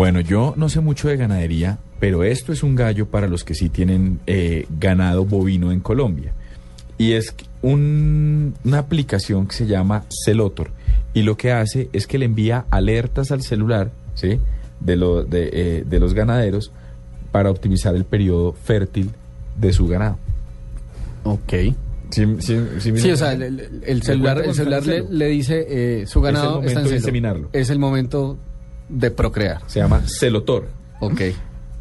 Bueno, 0.00 0.20
yo 0.22 0.54
no 0.56 0.70
sé 0.70 0.80
mucho 0.80 1.08
de 1.08 1.18
ganadería, 1.18 1.76
pero 1.98 2.24
esto 2.24 2.54
es 2.54 2.62
un 2.62 2.74
gallo 2.74 3.04
para 3.10 3.26
los 3.28 3.44
que 3.44 3.54
sí 3.54 3.68
tienen 3.68 4.18
eh, 4.26 4.64
ganado 4.78 5.26
bovino 5.26 5.72
en 5.72 5.80
Colombia. 5.80 6.32
Y 6.96 7.12
es 7.12 7.34
un- 7.60 8.54
una 8.64 8.78
aplicación 8.78 9.46
que 9.46 9.54
se 9.56 9.66
llama 9.66 10.04
Celotor. 10.24 10.70
Y 11.12 11.20
lo 11.20 11.36
que 11.36 11.52
hace 11.52 11.90
es 11.92 12.06
que 12.06 12.16
le 12.16 12.24
envía 12.24 12.64
alertas 12.70 13.30
al 13.30 13.42
celular 13.42 13.90
¿sí? 14.14 14.40
de, 14.80 14.96
lo- 14.96 15.22
de, 15.22 15.50
eh, 15.52 15.84
de 15.86 16.00
los 16.00 16.14
ganaderos 16.14 16.72
para 17.30 17.50
optimizar 17.50 17.94
el 17.94 18.06
periodo 18.06 18.54
fértil 18.54 19.10
de 19.60 19.70
su 19.74 19.86
ganado. 19.86 20.16
Ok. 21.24 21.52
Sí, 22.08 22.24
sí, 22.38 22.58
sí, 22.78 22.92
Sí, 22.96 23.10
o 23.10 23.16
sea, 23.18 23.34
el, 23.34 23.42
el- 23.42 23.82
el 23.86 24.02
celular, 24.02 24.38
el 24.42 25.18
le, 25.18 25.26
dice 25.26 25.66
eh, 25.68 26.06
su 26.06 26.22
ganado 26.22 26.52
momento 26.52 26.68
está 26.68 26.80
en 26.80 26.84
de 26.84 26.88
celo. 26.88 26.96
inseminarlo. 27.00 27.48
Es 27.52 27.68
el 27.68 27.78
momento 27.78 28.38
de 28.90 29.10
procrear. 29.10 29.60
Se 29.66 29.80
llama 29.80 30.02
Celotor. 30.06 30.68
Ok. 31.00 31.20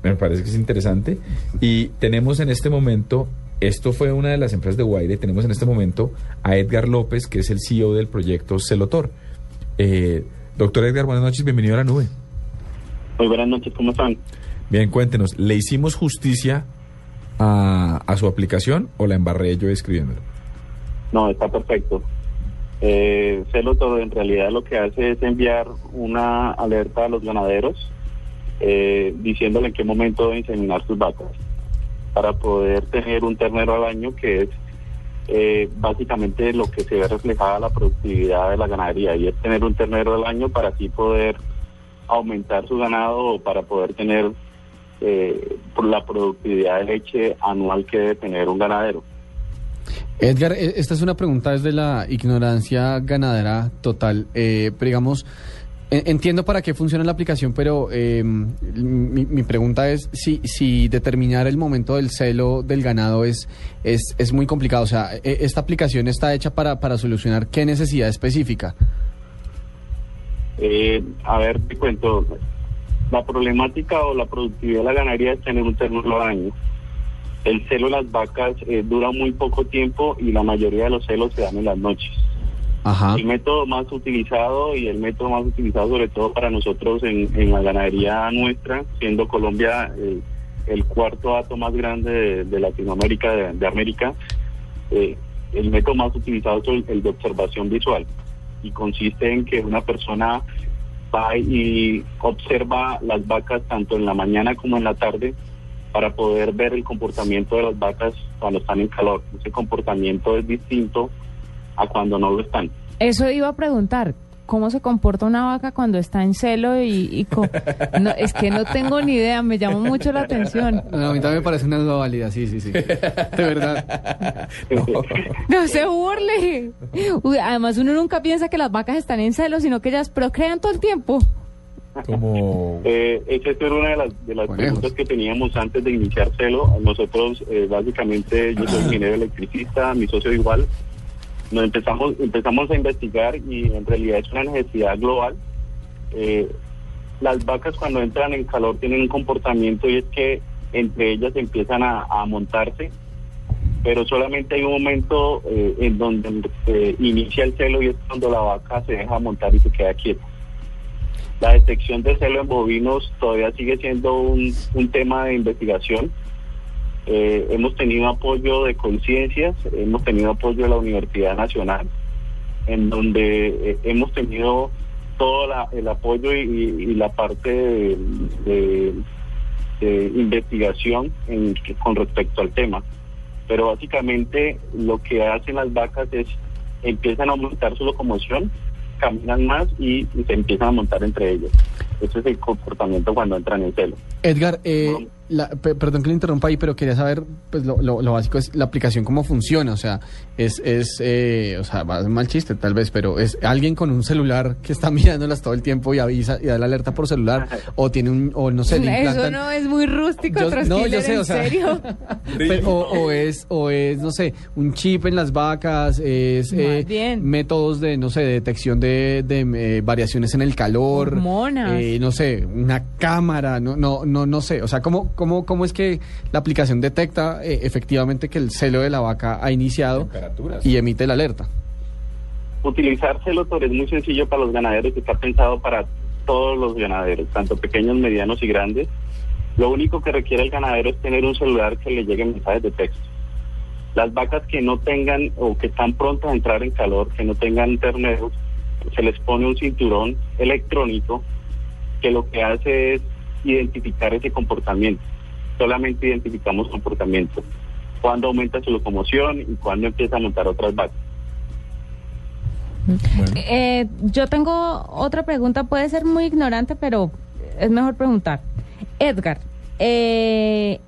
Me 0.03 0.15
parece 0.15 0.43
que 0.43 0.49
es 0.49 0.55
interesante. 0.55 1.17
Y 1.59 1.87
tenemos 1.99 2.39
en 2.39 2.49
este 2.49 2.69
momento, 2.69 3.27
esto 3.59 3.91
fue 3.91 4.13
una 4.13 4.29
de 4.29 4.37
las 4.37 4.53
empresas 4.53 4.77
de 4.77 4.83
Guaire, 4.83 5.17
tenemos 5.17 5.43
en 5.43 5.51
este 5.51 5.65
momento 5.65 6.11
a 6.43 6.55
Edgar 6.55 6.87
López, 6.87 7.27
que 7.27 7.39
es 7.39 7.49
el 7.49 7.57
CEO 7.59 7.93
del 7.93 8.07
proyecto 8.07 8.59
Celotor. 8.59 9.11
Eh, 9.77 10.23
doctor 10.57 10.85
Edgar, 10.85 11.05
buenas 11.05 11.23
noches, 11.23 11.43
bienvenido 11.43 11.73
a 11.73 11.77
la 11.77 11.83
nube. 11.83 12.07
Muy 13.17 13.27
buenas 13.27 13.47
noches, 13.47 13.73
¿cómo 13.75 13.91
están? 13.91 14.17
Bien, 14.69 14.89
cuéntenos, 14.89 15.37
¿le 15.37 15.55
hicimos 15.55 15.95
justicia 15.95 16.63
a, 17.39 18.01
a 18.05 18.17
su 18.17 18.27
aplicación 18.27 18.89
o 18.97 19.07
la 19.07 19.15
embarré 19.15 19.57
yo 19.57 19.67
escribiéndolo? 19.67 20.21
No, 21.11 21.29
está 21.29 21.49
perfecto. 21.49 22.01
Eh, 22.81 23.43
Celotor 23.51 23.99
en 23.99 24.11
realidad 24.11 24.51
lo 24.51 24.63
que 24.63 24.77
hace 24.77 25.11
es 25.11 25.21
enviar 25.21 25.67
una 25.91 26.51
alerta 26.51 27.05
a 27.05 27.09
los 27.09 27.21
ganaderos 27.21 27.91
eh, 28.61 29.13
diciéndole 29.17 29.67
en 29.67 29.73
qué 29.73 29.83
momento 29.83 30.23
deben 30.23 30.39
inseminar 30.39 30.85
sus 30.87 30.97
vacas 30.97 31.27
para 32.13 32.31
poder 32.33 32.85
tener 32.85 33.25
un 33.25 33.35
ternero 33.35 33.75
al 33.75 33.83
año 33.83 34.15
que 34.15 34.43
es 34.43 34.49
eh, 35.27 35.69
básicamente 35.75 36.53
lo 36.53 36.71
que 36.71 36.83
se 36.83 36.95
ve 36.95 37.07
reflejada 37.07 37.59
la 37.59 37.69
productividad 37.69 38.49
de 38.49 38.57
la 38.57 38.67
ganadería 38.67 39.15
y 39.15 39.27
es 39.27 39.35
tener 39.41 39.63
un 39.63 39.75
ternero 39.75 40.15
al 40.15 40.25
año 40.25 40.49
para 40.49 40.69
así 40.69 40.89
poder 40.89 41.35
aumentar 42.07 42.67
su 42.67 42.77
ganado 42.77 43.19
o 43.19 43.39
para 43.39 43.61
poder 43.61 43.93
tener 43.93 44.31
eh, 45.01 45.57
la 45.83 46.03
productividad 46.03 46.79
de 46.79 46.85
leche 46.85 47.37
anual 47.41 47.85
que 47.85 47.99
debe 47.99 48.15
tener 48.15 48.49
un 48.49 48.57
ganadero. 48.57 49.03
Edgar, 50.19 50.51
eh, 50.53 50.73
esta 50.75 50.93
es 50.93 51.01
una 51.01 51.15
pregunta 51.15 51.51
desde 51.51 51.71
la 51.71 52.05
ignorancia 52.09 52.99
ganadera 52.99 53.71
total. 53.81 54.27
Eh, 54.33 54.71
pero 54.77 54.87
digamos, 54.89 55.25
en- 55.91 56.03
entiendo 56.07 56.43
para 56.45 56.61
qué 56.61 56.73
funciona 56.73 57.03
la 57.05 57.11
aplicación, 57.13 57.53
pero 57.53 57.87
eh, 57.91 58.21
mi, 58.23 59.25
mi 59.25 59.43
pregunta 59.43 59.89
es 59.89 60.09
si, 60.11 60.41
si 60.43 60.87
determinar 60.89 61.47
el 61.47 61.57
momento 61.57 61.95
del 61.95 62.09
celo 62.09 62.61
del 62.63 62.81
ganado 62.83 63.23
es, 63.23 63.47
es, 63.83 64.13
es 64.17 64.33
muy 64.33 64.45
complicado. 64.45 64.83
O 64.83 64.87
sea, 64.87 65.15
eh, 65.15 65.37
esta 65.41 65.61
aplicación 65.61 66.07
está 66.07 66.33
hecha 66.33 66.53
para, 66.53 66.79
para 66.79 66.97
solucionar 66.97 67.47
qué 67.47 67.65
necesidad 67.65 68.09
específica. 68.09 68.75
Eh, 70.57 71.01
a 71.23 71.37
ver, 71.37 71.59
te 71.61 71.75
cuento. 71.77 72.25
La 73.11 73.25
problemática 73.25 74.01
o 74.05 74.13
la 74.13 74.25
productividad 74.27 74.79
de 74.81 74.83
la 74.85 74.93
ganadería 74.93 75.33
es 75.33 75.41
tener 75.41 75.63
un 75.63 75.73
ternero 75.75 76.21
al 76.21 76.29
año. 76.29 76.51
El 77.43 77.67
celo 77.67 77.87
de 77.87 77.91
las 77.91 78.11
vacas 78.11 78.55
eh, 78.67 78.83
dura 78.85 79.11
muy 79.11 79.31
poco 79.31 79.65
tiempo 79.65 80.17
y 80.19 80.31
la 80.31 80.43
mayoría 80.43 80.85
de 80.85 80.89
los 80.89 81.05
celos 81.05 81.33
se 81.33 81.41
dan 81.41 81.57
en 81.57 81.65
las 81.65 81.77
noches. 81.77 82.11
Ajá. 82.83 83.15
El 83.15 83.25
método 83.25 83.65
más 83.65 83.91
utilizado 83.91 84.75
y 84.75 84.87
el 84.87 84.99
método 84.99 85.29
más 85.29 85.45
utilizado 85.45 85.89
sobre 85.89 86.07
todo 86.07 86.33
para 86.33 86.49
nosotros 86.49 87.03
en, 87.03 87.29
en 87.35 87.51
la 87.51 87.61
ganadería 87.61 88.31
nuestra, 88.31 88.83
siendo 88.99 89.27
Colombia 89.27 89.91
eh, 89.97 90.19
el 90.67 90.85
cuarto 90.85 91.33
dato 91.33 91.57
más 91.57 91.73
grande 91.73 92.11
de, 92.11 92.43
de 92.45 92.59
Latinoamérica, 92.59 93.31
de, 93.35 93.53
de 93.53 93.67
América, 93.67 94.13
eh, 94.91 95.17
el 95.53 95.71
método 95.71 95.95
más 95.95 96.15
utilizado 96.15 96.59
es 96.59 96.67
el, 96.67 96.85
el 96.87 97.03
de 97.03 97.09
observación 97.09 97.69
visual 97.69 98.05
y 98.63 98.71
consiste 98.71 99.31
en 99.31 99.45
que 99.45 99.61
una 99.61 99.81
persona 99.81 100.41
va 101.13 101.35
y 101.37 102.03
observa 102.19 102.99
las 103.01 103.25
vacas 103.25 103.61
tanto 103.67 103.95
en 103.95 104.05
la 104.05 104.13
mañana 104.13 104.55
como 104.55 104.77
en 104.77 104.83
la 104.83 104.93
tarde 104.93 105.33
para 105.91 106.13
poder 106.13 106.51
ver 106.53 106.73
el 106.73 106.83
comportamiento 106.83 107.55
de 107.55 107.63
las 107.63 107.77
vacas 107.79 108.13
cuando 108.39 108.59
están 108.59 108.79
en 108.79 108.87
calor. 108.87 109.21
Ese 109.39 109.51
comportamiento 109.51 110.37
es 110.37 110.47
distinto 110.47 111.09
a 111.75 111.87
cuando 111.87 112.17
no 112.19 112.31
lo 112.31 112.41
están. 112.41 112.69
Eso 112.99 113.29
iba 113.29 113.47
a 113.47 113.53
preguntar. 113.55 114.13
¿Cómo 114.45 114.71
se 114.71 114.81
comporta 114.81 115.27
una 115.27 115.45
vaca 115.45 115.71
cuando 115.71 115.99
está 115.99 116.23
en 116.23 116.33
celo 116.33 116.81
y, 116.81 117.07
y 117.11 117.25
co- 117.25 117.47
no, 118.01 118.09
es 118.09 118.33
que 118.33 118.49
no 118.49 118.65
tengo 118.65 118.99
ni 118.99 119.13
idea, 119.13 119.43
me 119.43 119.59
llamó 119.59 119.79
mucho 119.79 120.11
la 120.11 120.21
atención. 120.21 120.81
No, 120.89 121.09
a 121.09 121.13
mí 121.13 121.19
también 121.19 121.35
me 121.35 121.41
parece 121.43 121.67
una 121.67 121.77
duda 121.77 121.97
válida, 121.97 122.31
sí, 122.31 122.47
sí, 122.47 122.59
sí. 122.59 122.71
De 122.71 122.87
verdad. 123.37 124.49
No 125.49 125.67
se 125.67 125.85
burle. 125.85 126.71
Uy, 127.21 127.37
además 127.37 127.77
uno 127.77 127.93
nunca 127.93 128.21
piensa 128.23 128.49
que 128.49 128.57
las 128.57 128.71
vacas 128.71 128.97
están 128.97 129.19
en 129.19 129.33
celo, 129.33 129.59
sino 129.59 129.81
que 129.81 129.89
ellas 129.89 130.09
procrean 130.09 130.59
todo 130.59 130.71
el 130.71 130.79
tiempo. 130.79 131.19
Como... 132.05 132.81
Eh, 132.83 133.21
esa 133.27 133.49
es 133.51 133.71
una 133.71 133.89
de 133.89 133.97
las, 133.97 134.27
de 134.27 134.35
las 134.35 134.47
Conejos. 134.47 134.79
preguntas 134.79 134.91
que 134.93 135.05
teníamos 135.05 135.55
antes 135.55 135.83
de 135.83 135.91
iniciar 135.91 136.29
Celo. 136.37 136.77
Nosotros, 136.81 137.43
eh, 137.49 137.67
básicamente, 137.69 138.55
yo 138.55 138.67
soy 138.67 138.83
ingeniero 138.83 139.15
electricista, 139.15 139.93
mi 139.93 140.07
socio 140.07 140.31
igual. 140.33 140.65
Nos 141.51 141.63
empezamos, 141.63 142.13
empezamos 142.19 142.69
a 142.69 142.75
investigar 142.75 143.35
y 143.35 143.63
en 143.73 143.85
realidad 143.85 144.19
es 144.19 144.31
una 144.31 144.43
necesidad 144.43 144.97
global. 144.99 145.35
Eh, 146.11 146.47
las 147.21 147.43
vacas 147.43 147.75
cuando 147.75 148.01
entran 148.01 148.33
en 148.33 148.45
calor 148.45 148.77
tienen 148.77 149.01
un 149.01 149.07
comportamiento 149.07 149.89
y 149.89 149.97
es 149.97 150.05
que 150.05 150.41
entre 150.71 151.13
ellas 151.13 151.35
empiezan 151.35 151.83
a, 151.83 152.03
a 152.03 152.25
montarse, 152.25 152.91
pero 153.83 154.05
solamente 154.05 154.55
hay 154.55 154.63
un 154.63 154.73
momento 154.73 155.41
eh, 155.47 155.75
en 155.79 155.97
donde 155.97 156.49
se 156.65 156.95
inicia 156.99 157.43
el 157.43 157.57
celo 157.57 157.81
y 157.81 157.87
es 157.87 157.95
cuando 158.07 158.29
la 158.29 158.39
vaca 158.39 158.83
se 158.85 158.93
deja 158.93 159.19
montar 159.19 159.53
y 159.53 159.59
se 159.59 159.71
queda 159.71 159.93
quieta. 159.95 160.23
La 161.39 161.53
detección 161.53 162.03
de 162.03 162.17
celo 162.17 162.41
en 162.41 162.47
bovinos 162.47 163.11
todavía 163.19 163.51
sigue 163.53 163.77
siendo 163.77 164.13
un, 164.19 164.53
un 164.73 164.89
tema 164.89 165.25
de 165.25 165.35
investigación. 165.35 166.11
Eh, 167.05 167.47
hemos 167.51 167.75
tenido 167.75 168.07
apoyo 168.09 168.65
de 168.65 168.75
conciencias, 168.75 169.55
hemos 169.73 170.03
tenido 170.03 170.31
apoyo 170.31 170.63
de 170.63 170.69
la 170.69 170.77
Universidad 170.77 171.37
Nacional, 171.37 171.87
en 172.67 172.89
donde 172.89 173.47
eh, 173.71 173.77
hemos 173.83 174.11
tenido 174.11 174.69
todo 175.17 175.49
el 175.71 175.87
apoyo 175.87 176.33
y, 176.33 176.93
la 176.95 177.09
parte 177.09 177.97
de 178.45 178.93
investigación 179.81 181.11
en- 181.27 181.55
con 181.81 181.95
respecto 181.95 182.41
al 182.41 182.51
tema. 182.51 182.83
Pero 183.47 183.67
básicamente 183.67 184.59
lo 184.77 184.97
que 185.01 185.23
hacen 185.25 185.55
las 185.55 185.71
vacas 185.73 186.07
es 186.11 186.27
empiezan 186.83 187.29
a 187.29 187.31
aumentar 187.33 187.75
su 187.77 187.83
locomoción, 187.85 188.51
caminan 188.99 189.45
más 189.47 189.67
y, 189.79 190.07
y 190.13 190.23
se 190.25 190.33
empiezan 190.33 190.67
a 190.69 190.71
montar 190.71 191.03
entre 191.03 191.31
ellos. 191.31 191.51
Ese 192.01 192.19
es 192.19 192.25
el 192.25 192.39
comportamiento 192.39 193.13
cuando 193.13 193.35
entran 193.35 193.63
en 193.63 193.73
celo. 193.73 193.95
Edgar, 194.23 194.59
eh, 194.63 195.07
la- 195.29 195.49
pe- 195.49 195.75
perdón 195.75 196.01
que 196.03 196.09
le 196.09 196.13
interrumpa 196.15 196.47
ahí, 196.47 196.57
pero 196.57 196.75
quería 196.75 196.95
saber, 196.95 197.23
pues 197.49 197.65
lo, 197.65 197.81
lo- 197.81 198.01
lo 198.01 198.13
básico 198.13 198.37
es 198.37 198.53
la 198.55 198.65
aplicación, 198.65 199.05
cómo 199.05 199.23
funciona. 199.23 199.73
O 199.73 199.77
sea, 199.77 199.99
es, 200.37 200.61
es 200.65 200.97
eh, 200.99 201.57
o 201.59 201.63
sea, 201.63 201.83
va- 201.83 201.99
es 201.99 202.05
un 202.05 202.13
mal 202.13 202.27
chiste 202.27 202.55
tal 202.55 202.73
vez, 202.73 202.91
pero 202.91 203.19
es 203.19 203.37
alguien 203.43 203.75
con 203.75 203.91
un 203.91 204.03
celular 204.03 204.57
que 204.61 204.73
está 204.73 204.89
mirándolas 204.91 205.41
todo 205.41 205.53
el 205.53 205.61
tiempo 205.61 205.93
y 205.93 205.99
avisa 205.99 206.37
y 206.41 206.47
da 206.47 206.57
la 206.57 206.65
alerta 206.65 206.93
por 206.93 207.07
celular, 207.07 207.47
o 207.75 207.89
tiene 207.91 208.09
un, 208.09 208.31
o 208.33 208.51
no 208.51 208.63
sé, 208.63 208.79
le 208.79 209.01
Eso 209.03 209.11
implantan- 209.11 209.31
no 209.31 209.51
es 209.51 209.65
muy 209.67 209.85
rústico, 209.85 210.39
Yo- 210.39 210.63
no, 210.65 210.87
yo 210.87 211.01
sé, 211.01 211.13
¿en 211.13 211.19
o 211.19 211.23
sea, 211.23 211.43
serio? 211.43 211.81
Pero- 212.37 212.69
o, 212.69 212.99
o 213.05 213.11
es, 213.11 213.45
o 213.49 213.69
es, 213.69 213.99
no 213.99 214.11
sé, 214.11 214.33
un 214.55 214.73
chip 214.73 215.05
en 215.05 215.15
las 215.15 215.31
vacas, 215.31 215.99
es 215.99 216.51
Más 216.51 216.59
eh, 216.61 216.85
bien. 216.87 217.23
métodos 217.23 217.79
de, 217.79 217.97
no 217.97 218.09
sé, 218.09 218.21
de 218.21 218.33
detección 218.33 218.79
de, 218.79 219.23
de, 219.27 219.77
eh, 219.77 219.81
variaciones 219.81 220.33
en 220.33 220.41
el 220.41 220.55
calor, 220.55 221.09
Hormonas. 221.09 221.73
eh, 221.81 221.97
no 221.99 222.11
sé, 222.11 222.45
una 222.45 222.83
cámara, 222.97 223.59
no, 223.59 223.75
no, 223.75 224.05
no, 224.05 224.25
no 224.25 224.41
sé, 224.41 224.61
o 224.61 224.67
sea, 224.67 224.81
¿cómo, 224.81 225.11
cómo, 225.19 225.45
cómo 225.45 225.65
es 225.65 225.73
que 225.73 225.99
la 226.31 226.39
aplicación 226.39 226.79
detecta 226.79 227.43
eh, 227.43 227.59
efectivamente 227.63 228.29
que 228.29 228.37
el 228.37 228.51
celo 228.51 228.79
de 228.79 228.89
la 228.89 229.01
vaca 229.01 229.43
ha 229.43 229.51
iniciado 229.51 230.07
y 230.63 230.77
emite 230.77 231.05
la 231.05 231.13
alerta? 231.13 231.49
Utilizar 232.63 233.21
Celotor 233.25 233.65
es 233.65 233.71
muy 233.71 233.85
sencillo 233.89 234.29
para 234.29 234.43
los 234.43 234.53
ganaderos, 234.53 234.95
está 234.95 235.13
pensado 235.15 235.59
para 235.59 235.85
todos 236.25 236.57
los 236.57 236.73
ganaderos, 236.75 237.27
tanto 237.33 237.57
pequeños, 237.57 237.97
medianos 237.97 238.41
y 238.41 238.47
grandes. 238.47 238.87
Lo 239.57 239.69
único 239.69 240.01
que 240.01 240.13
requiere 240.13 240.43
el 240.43 240.51
ganadero 240.51 240.89
es 240.89 240.95
tener 241.01 241.25
un 241.25 241.35
celular 241.35 241.77
que 241.79 241.91
le 241.91 242.05
lleguen 242.05 242.31
mensajes 242.31 242.63
de 242.63 242.71
texto. 242.71 243.03
Las 243.95 244.13
vacas 244.13 244.43
que 244.47 244.61
no 244.61 244.79
tengan 244.79 245.33
o 245.35 245.57
que 245.57 245.67
están 245.67 245.93
prontas 245.93 246.31
a 246.31 246.33
entrar 246.33 246.63
en 246.63 246.71
calor, 246.71 247.09
que 247.09 247.25
no 247.25 247.35
tengan 247.35 247.77
terneros, 247.77 248.31
se 248.95 249.03
les 249.03 249.19
pone 249.19 249.47
un 249.47 249.57
cinturón 249.57 250.15
electrónico 250.37 251.23
que 252.01 252.09
lo 252.11 252.29
que 252.29 252.41
hace 252.41 252.93
es 252.93 253.01
identificar 253.43 254.13
ese 254.13 254.31
comportamiento. 254.31 255.01
Solamente 255.57 256.07
identificamos 256.07 256.67
comportamiento. 256.69 257.43
Cuando 258.01 258.27
aumenta 258.27 258.61
su 258.61 258.71
locomoción 258.71 259.41
y 259.41 259.55
cuando 259.55 259.87
empieza 259.87 260.17
a 260.17 260.19
montar 260.19 260.47
otras 260.47 260.73
vacas. 260.73 260.95
Eh, 263.35 263.87
yo 264.01 264.27
tengo 264.27 264.85
otra 264.89 265.23
pregunta, 265.23 265.65
puede 265.65 265.89
ser 265.89 266.05
muy 266.05 266.25
ignorante, 266.25 266.75
pero 266.75 267.11
es 267.59 267.69
mejor 267.69 267.95
preguntar. 267.95 268.41
Edgar, 268.99 269.39
eh, 269.79 270.79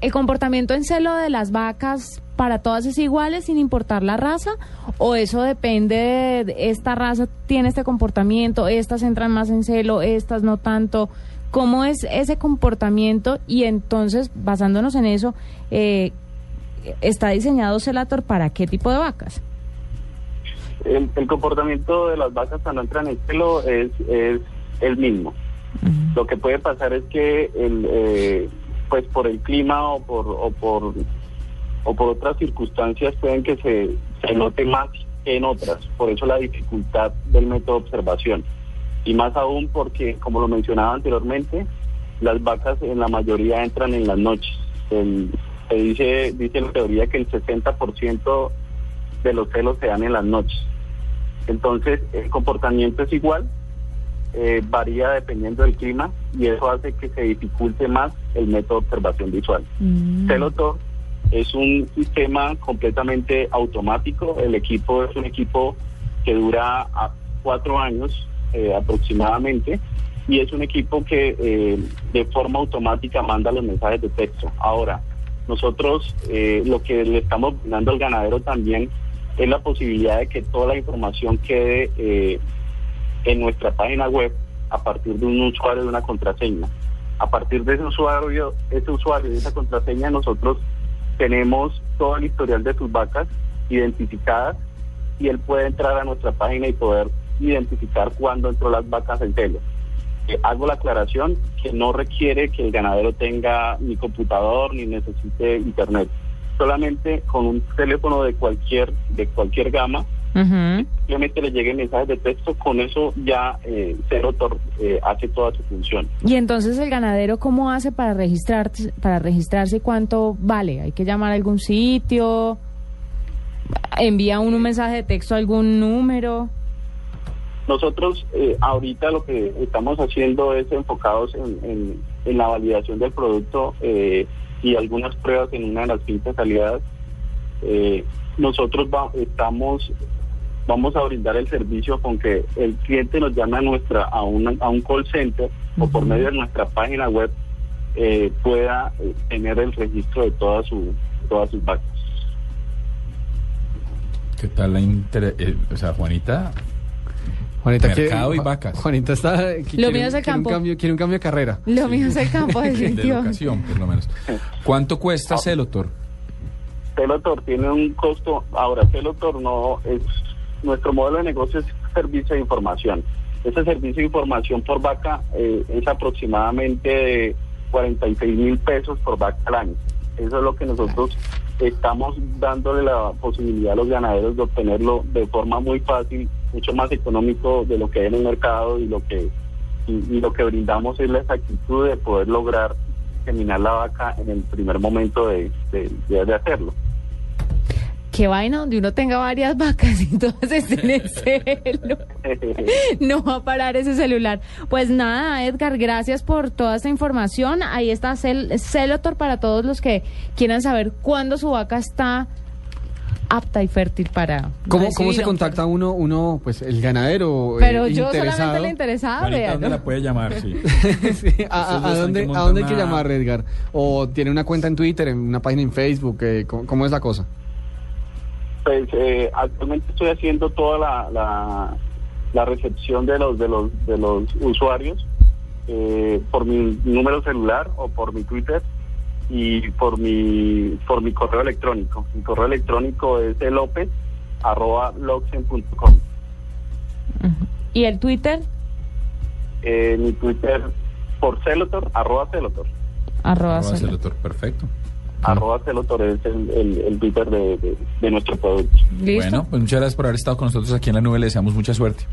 ¿el 0.00 0.12
comportamiento 0.12 0.74
en 0.74 0.84
celo 0.84 1.14
de 1.14 1.30
las 1.30 1.50
vacas 1.50 2.20
para 2.36 2.58
todas 2.58 2.84
es 2.84 2.98
igual 2.98 3.40
sin 3.42 3.58
importar 3.58 4.02
la 4.02 4.16
raza? 4.16 4.50
¿O 4.98 5.14
eso 5.14 5.42
depende 5.42 5.94
de, 5.96 6.44
de 6.44 6.70
esta 6.70 6.94
raza 6.94 7.26
tiene 7.46 7.68
este 7.68 7.84
comportamiento, 7.84 8.68
estas 8.68 9.02
entran 9.02 9.30
más 9.30 9.50
en 9.50 9.62
celo, 9.62 10.02
estas 10.02 10.42
no 10.42 10.56
tanto? 10.58 11.08
¿Cómo 11.54 11.84
es 11.84 12.02
ese 12.10 12.36
comportamiento? 12.36 13.38
Y 13.46 13.62
entonces, 13.62 14.28
basándonos 14.34 14.96
en 14.96 15.06
eso, 15.06 15.36
eh, 15.70 16.10
¿está 17.00 17.28
diseñado 17.28 17.78
Celator 17.78 18.24
para 18.24 18.50
qué 18.50 18.66
tipo 18.66 18.90
de 18.90 18.98
vacas? 18.98 19.40
El, 20.84 21.08
el 21.14 21.26
comportamiento 21.28 22.08
de 22.08 22.16
las 22.16 22.34
vacas 22.34 22.60
cuando 22.60 22.80
entran 22.80 23.06
en 23.06 23.20
celo 23.28 23.62
es, 23.62 23.92
es 24.08 24.40
el 24.80 24.96
mismo. 24.96 25.32
Lo 26.16 26.26
que 26.26 26.36
puede 26.36 26.58
pasar 26.58 26.92
es 26.92 27.04
que 27.04 27.48
el, 27.54 27.86
eh, 27.88 28.48
pues 28.88 29.04
por 29.04 29.28
el 29.28 29.38
clima 29.38 29.80
o 29.92 30.00
por 30.00 30.26
o 30.26 30.50
por 30.50 30.92
o 31.84 31.94
por 31.94 32.08
otras 32.08 32.36
circunstancias 32.36 33.14
pueden 33.20 33.44
que 33.44 33.56
se, 33.58 33.90
se 34.26 34.34
note 34.34 34.64
más 34.64 34.88
que 35.24 35.36
en 35.36 35.44
otras. 35.44 35.86
Por 35.96 36.10
eso 36.10 36.26
la 36.26 36.38
dificultad 36.38 37.12
del 37.26 37.46
método 37.46 37.78
de 37.78 37.84
observación. 37.84 38.44
Y 39.04 39.14
más 39.14 39.36
aún 39.36 39.68
porque, 39.68 40.14
como 40.20 40.40
lo 40.40 40.48
mencionaba 40.48 40.94
anteriormente, 40.94 41.66
las 42.20 42.42
vacas 42.42 42.80
en 42.82 42.98
la 42.98 43.08
mayoría 43.08 43.62
entran 43.64 43.92
en 43.94 44.06
las 44.06 44.18
noches. 44.18 44.52
El- 44.90 45.30
se 45.68 45.74
dice, 45.76 46.32
dice 46.36 46.60
la 46.60 46.72
teoría 46.72 47.06
que 47.06 47.16
el 47.18 47.28
60% 47.30 48.50
de 49.22 49.32
los 49.32 49.48
celos 49.50 49.78
se 49.80 49.86
dan 49.86 50.02
en 50.02 50.12
las 50.12 50.24
noches. 50.24 50.58
Entonces, 51.46 52.00
el 52.12 52.30
comportamiento 52.30 53.02
es 53.02 53.12
igual, 53.12 53.48
eh, 54.34 54.62
varía 54.68 55.10
dependiendo 55.10 55.62
del 55.62 55.76
clima 55.76 56.10
y 56.38 56.46
eso 56.46 56.68
hace 56.70 56.92
que 56.94 57.08
se 57.10 57.22
dificulte 57.22 57.86
más 57.88 58.12
el 58.34 58.46
método 58.48 58.80
de 58.80 58.86
observación 58.86 59.30
visual. 59.30 59.64
Celotor 60.26 60.76
es 61.30 61.54
un 61.54 61.88
sistema 61.94 62.54
completamente 62.56 63.48
automático. 63.50 64.36
El 64.40 64.54
equipo 64.54 65.04
es 65.04 65.14
un 65.16 65.24
equipo 65.24 65.76
que 66.24 66.34
dura 66.34 66.82
a 66.92 67.10
cuatro 67.42 67.78
años 67.78 68.26
eh, 68.54 68.74
aproximadamente 68.74 69.78
y 70.26 70.40
es 70.40 70.52
un 70.52 70.62
equipo 70.62 71.04
que 71.04 71.36
eh, 71.38 71.78
de 72.12 72.24
forma 72.26 72.58
automática 72.58 73.22
manda 73.22 73.52
los 73.52 73.62
mensajes 73.62 74.00
de 74.00 74.08
texto. 74.08 74.50
Ahora, 74.58 75.02
nosotros 75.48 76.14
eh, 76.30 76.62
lo 76.64 76.82
que 76.82 77.04
le 77.04 77.18
estamos 77.18 77.54
dando 77.64 77.92
al 77.92 77.98
ganadero 77.98 78.40
también 78.40 78.88
es 79.36 79.48
la 79.48 79.58
posibilidad 79.58 80.18
de 80.18 80.28
que 80.28 80.42
toda 80.42 80.68
la 80.68 80.78
información 80.78 81.36
quede 81.38 81.90
eh, 81.98 82.38
en 83.24 83.40
nuestra 83.40 83.72
página 83.72 84.08
web 84.08 84.32
a 84.70 84.82
partir 84.82 85.14
de 85.14 85.26
un 85.26 85.40
usuario 85.42 85.82
de 85.82 85.88
una 85.88 86.02
contraseña. 86.02 86.68
A 87.18 87.28
partir 87.28 87.64
de 87.64 87.74
ese 87.74 87.84
usuario, 87.84 88.54
ese 88.70 88.90
usuario 88.90 89.30
de 89.30 89.36
esa 89.36 89.52
contraseña, 89.52 90.10
nosotros 90.10 90.58
tenemos 91.18 91.82
todo 91.98 92.16
el 92.16 92.24
historial 92.24 92.64
de 92.64 92.74
sus 92.74 92.90
vacas 92.90 93.28
identificadas 93.68 94.56
y 95.18 95.28
él 95.28 95.38
puede 95.38 95.66
entrar 95.66 95.98
a 95.98 96.04
nuestra 96.04 96.32
página 96.32 96.66
y 96.66 96.72
poder 96.72 97.08
identificar 97.40 98.12
cuándo 98.18 98.48
entró 98.48 98.70
las 98.70 98.88
vacas 98.88 99.20
en 99.20 99.34
celo. 99.34 99.58
Eh, 100.28 100.38
hago 100.42 100.66
la 100.66 100.74
aclaración 100.74 101.36
que 101.62 101.72
no 101.72 101.92
requiere 101.92 102.48
que 102.48 102.64
el 102.64 102.72
ganadero 102.72 103.12
tenga 103.12 103.76
ni 103.80 103.96
computador 103.96 104.74
ni 104.74 104.86
necesite 104.86 105.58
internet. 105.58 106.08
Solamente 106.56 107.22
con 107.26 107.46
un 107.46 107.60
teléfono 107.76 108.22
de 108.22 108.34
cualquier 108.34 108.92
de 109.10 109.26
cualquier 109.26 109.70
gama 109.70 110.06
Ujú. 110.34 110.84
simplemente 110.98 111.40
le 111.40 111.50
lleguen 111.50 111.76
mensajes 111.76 112.08
de 112.08 112.16
texto, 112.16 112.54
con 112.54 112.80
eso 112.80 113.14
ya 113.24 113.56
eh, 113.62 113.96
Cerotor 114.08 114.58
eh, 114.80 114.98
hace 115.02 115.28
toda 115.28 115.52
su 115.52 115.62
función. 115.64 116.08
Y 116.26 116.34
entonces 116.34 116.76
el 116.78 116.90
ganadero, 116.90 117.38
¿cómo 117.38 117.70
hace 117.70 117.92
para 117.92 118.14
registrarse, 118.14 118.92
para 119.00 119.20
registrarse 119.20 119.80
cuánto 119.80 120.36
vale? 120.40 120.80
¿Hay 120.80 120.92
que 120.92 121.04
llamar 121.04 121.30
a 121.30 121.34
algún 121.34 121.60
sitio? 121.60 122.58
¿Envía 123.96 124.40
uno 124.40 124.56
un 124.56 124.62
mensaje 124.62 124.96
de 124.96 125.02
texto 125.04 125.34
a 125.34 125.38
algún 125.38 125.78
número? 125.78 126.48
Nosotros 127.66 128.26
eh, 128.34 128.56
ahorita 128.60 129.10
lo 129.10 129.24
que 129.24 129.52
estamos 129.60 129.98
haciendo 129.98 130.52
es 130.54 130.70
enfocados 130.70 131.34
en, 131.34 131.58
en- 131.62 132.02
en 132.26 132.38
la 132.38 132.48
validación 132.48 132.98
del 132.98 133.12
producto 133.12 133.74
eh, 133.80 134.26
y 134.62 134.76
algunas 134.76 135.14
pruebas 135.16 135.48
en 135.52 135.64
una 135.70 135.82
de 135.82 135.86
las 135.88 136.02
fincas 136.02 136.38
aliadas. 136.38 136.82
Eh, 137.62 138.04
nosotros 138.38 138.88
va- 138.92 139.10
estamos 139.14 139.90
vamos 140.66 140.96
a 140.96 141.02
brindar 141.02 141.36
el 141.36 141.46
servicio 141.48 142.00
con 142.00 142.18
que 142.18 142.42
el 142.56 142.74
cliente 142.76 143.20
nos 143.20 143.34
llame 143.34 143.58
a 143.58 143.60
nuestra 143.60 144.04
a, 144.04 144.22
una- 144.22 144.54
a 144.60 144.68
un 144.70 144.80
call 144.80 145.06
center 145.06 145.50
o 145.78 145.86
por 145.88 146.04
medio 146.06 146.26
de 146.26 146.32
nuestra 146.32 146.64
página 146.66 147.08
web 147.08 147.30
eh, 147.96 148.32
pueda 148.42 148.92
eh, 148.98 149.14
tener 149.28 149.58
el 149.58 149.72
registro 149.72 150.22
de 150.24 150.30
todas 150.32 150.66
su 150.66 150.94
todas 151.28 151.50
sus 151.50 151.62
vacas. 151.64 151.84
¿Qué 154.40 154.48
tal 154.48 154.72
la 154.74 154.80
inter... 154.80 155.34
eh, 155.38 155.54
o 155.72 155.76
sea, 155.76 155.92
Juanita, 155.94 156.52
Juanita, 157.64 157.88
Mercado 157.88 158.28
quiere- 158.30 158.42
y 158.42 158.44
vacas. 158.44 158.78
Juanita 158.78 159.12
está... 159.14 159.36
quiere 159.68 159.90
mío 159.92 160.00
un- 160.02 160.06
es 160.06 160.14
el 160.14 160.22
quiere 160.22 160.22
campo. 160.22 160.48
Un 160.50 160.54
cambio, 160.54 160.76
quiere 160.76 160.92
un 160.92 160.98
cambio 160.98 161.14
de 161.14 161.20
carrera. 161.20 161.58
Lo 161.66 161.88
mío 161.88 162.06
es 162.06 162.16
el 162.16 162.30
campo, 162.30 162.60
de 162.62 163.04
locación, 163.04 163.62
por 163.62 163.78
lo 163.78 163.86
menos. 163.88 164.08
¿Cuánto 164.62 164.98
cuesta 165.00 165.36
Celotor? 165.38 165.88
Celotor 166.94 167.42
tiene 167.42 167.68
un 167.70 167.92
costo, 167.94 168.44
ahora 168.52 168.86
Celotor 168.92 169.40
no 169.40 169.80
es, 169.84 170.00
nuestro 170.62 170.92
modelo 170.92 171.18
de 171.18 171.24
negocio 171.24 171.58
es 171.60 171.66
servicio 171.92 172.34
de 172.36 172.42
información. 172.42 173.02
Ese 173.42 173.64
servicio 173.64 173.96
de 173.96 174.04
información 174.04 174.62
por 174.62 174.80
vaca 174.80 175.20
eh, 175.34 175.64
es 175.68 175.86
aproximadamente 175.88 176.88
de 176.88 177.36
46 177.72 178.36
mil 178.36 178.58
pesos 178.58 178.98
por 179.00 179.18
vaca 179.18 179.38
al 179.46 179.54
año. 179.56 179.74
Eso 180.16 180.38
es 180.38 180.44
lo 180.44 180.54
que 180.54 180.64
nosotros 180.66 181.16
estamos 181.58 182.14
dándole 182.38 182.84
la 182.84 183.10
posibilidad 183.20 183.72
a 183.72 183.76
los 183.76 183.88
ganaderos 183.88 184.36
de 184.36 184.42
obtenerlo 184.42 185.04
de 185.12 185.26
forma 185.26 185.58
muy 185.60 185.80
fácil, 185.80 186.28
mucho 186.54 186.72
más 186.72 186.90
económico 186.92 187.64
de 187.68 187.76
lo 187.78 187.90
que 187.90 188.00
hay 188.00 188.06
en 188.06 188.14
el 188.14 188.22
mercado 188.24 188.78
y 188.78 188.86
lo 188.86 189.06
que 189.06 189.28
y, 189.86 189.92
y 189.92 190.20
lo 190.20 190.32
que 190.32 190.44
brindamos 190.44 190.98
es 190.98 191.10
la 191.10 191.18
exactitud 191.18 191.86
de 191.88 191.96
poder 191.98 192.28
lograr 192.28 192.74
terminar 193.26 193.60
la 193.60 193.72
vaca 193.72 194.14
en 194.18 194.30
el 194.30 194.40
primer 194.42 194.78
momento 194.78 195.28
de, 195.28 195.50
de- 195.72 195.90
de- 196.08 196.24
de 196.24 196.34
hacerlo. 196.34 196.72
Qué 198.12 198.28
vaina 198.28 198.58
donde 198.58 198.78
uno 198.78 198.92
tenga 198.94 199.18
varias 199.18 199.56
vacas 199.56 200.00
y 200.00 200.16
todas 200.18 200.52
estén 200.52 200.88
en 200.88 201.08
celo. 201.08 201.98
No 203.00 203.24
va 203.24 203.36
a 203.36 203.44
parar 203.44 203.76
ese 203.76 203.94
celular. 203.96 204.40
Pues 204.68 204.88
nada, 204.88 205.44
Edgar, 205.44 205.76
gracias 205.78 206.22
por 206.22 206.50
toda 206.50 206.76
esta 206.76 206.88
información. 206.88 207.62
Ahí 207.64 207.90
está 207.90 208.14
Cel 208.14 208.56
Celotor 208.60 209.16
para 209.16 209.40
todos 209.40 209.64
los 209.64 209.80
que 209.80 210.04
quieran 210.36 210.62
saber 210.62 210.92
cuándo 211.02 211.38
su 211.38 211.50
vaca 211.50 211.76
está 211.76 212.28
apta 213.36 213.62
y 213.62 213.68
fértil 213.68 214.08
para. 214.12 214.50
¿Cómo, 214.68 214.84
recibir 214.84 214.96
¿Cómo 214.96 215.12
se 215.12 215.22
contacta 215.22 215.66
uno, 215.66 215.92
uno, 215.92 216.40
pues 216.42 216.62
el 216.62 216.80
ganadero? 216.80 217.56
Pero 217.58 217.86
eh, 217.86 217.92
yo 217.92 218.06
interesado? 218.06 218.36
solamente 218.36 218.60
la 218.60 218.68
interesada, 218.70 219.28
vea, 219.28 219.52
¿dónde 219.52 219.68
¿no? 219.68 219.76
la 219.76 219.82
puede 219.82 220.00
llamar? 220.00 220.32
Sí. 220.40 220.54
Sí, 221.14 221.46
¿A, 221.50 221.94
dónde, 221.94 222.28
¿A 222.34 222.40
dónde 222.40 222.62
hay 222.62 222.68
que 222.68 222.76
llamar, 222.76 223.10
Edgar? 223.10 223.44
¿O 223.72 224.08
tiene 224.08 224.30
una 224.30 224.44
cuenta 224.44 224.66
en 224.68 224.76
Twitter, 224.76 225.08
en 225.08 225.18
una 225.18 225.40
página 225.40 225.62
en 225.62 225.72
Facebook? 225.72 226.18
eh, 226.22 226.44
¿cómo, 226.46 226.66
cómo 226.66 226.86
es 226.86 226.92
la 226.92 227.00
cosa? 227.00 227.26
Pues 228.64 228.88
eh, 228.92 229.30
actualmente 229.34 229.90
estoy 229.90 230.08
haciendo 230.08 230.50
toda 230.50 230.78
la, 230.78 231.10
la, 231.10 231.76
la 232.32 232.44
recepción 232.44 233.06
de 233.06 233.18
los 233.18 233.38
de 233.38 233.48
los 233.48 233.86
de 233.86 233.98
los 233.98 234.24
usuarios 234.40 235.06
eh, 235.68 236.20
por 236.30 236.44
mi 236.44 236.78
número 236.84 237.22
celular 237.22 237.70
o 237.76 237.88
por 237.88 238.12
mi 238.12 238.22
Twitter 238.24 238.62
y 239.30 239.70
por 239.72 239.98
mi 239.98 240.78
por 240.86 241.02
mi 241.02 241.12
correo 241.12 241.40
electrónico. 241.40 242.04
Mi 242.14 242.22
correo 242.22 242.46
electrónico 242.46 243.18
es 243.20 243.40
elopez 243.40 243.88
arroba 244.42 244.92
loxen.com. 245.00 245.98
¿Y 247.72 247.84
el 247.84 247.98
Twitter? 247.98 248.40
Eh, 249.62 249.96
mi 249.98 250.12
Twitter 250.12 250.62
por 251.20 251.42
celotor 251.42 251.90
arroba 251.94 252.28
celotor. 252.30 252.66
Arroba 253.22 253.58
Arroba 253.58 253.62
Celotor. 253.62 253.78
Celotor, 253.88 254.14
perfecto. 254.16 254.66
Arroba 255.22 255.58
celotor 255.64 256.02
es 256.02 256.22
el, 256.26 256.50
el, 256.50 256.78
el 256.82 256.98
Twitter 256.98 257.30
de, 257.30 257.56
de- 257.56 257.76
de 258.02 258.10
nuestro 258.10 258.36
producto. 258.36 258.76
¿Listo? 259.00 259.30
Bueno, 259.30 259.46
pues 259.48 259.62
muchas 259.62 259.80
gracias 259.80 259.96
por 259.96 260.04
haber 260.04 260.16
estado 260.16 260.36
con 260.36 260.46
nosotros 260.48 260.70
aquí 260.74 260.90
en 260.90 260.96
la 260.96 261.00
nube. 261.00 261.18
Le 261.18 261.26
deseamos 261.26 261.54
mucha 261.54 261.72
suerte. 261.72 262.04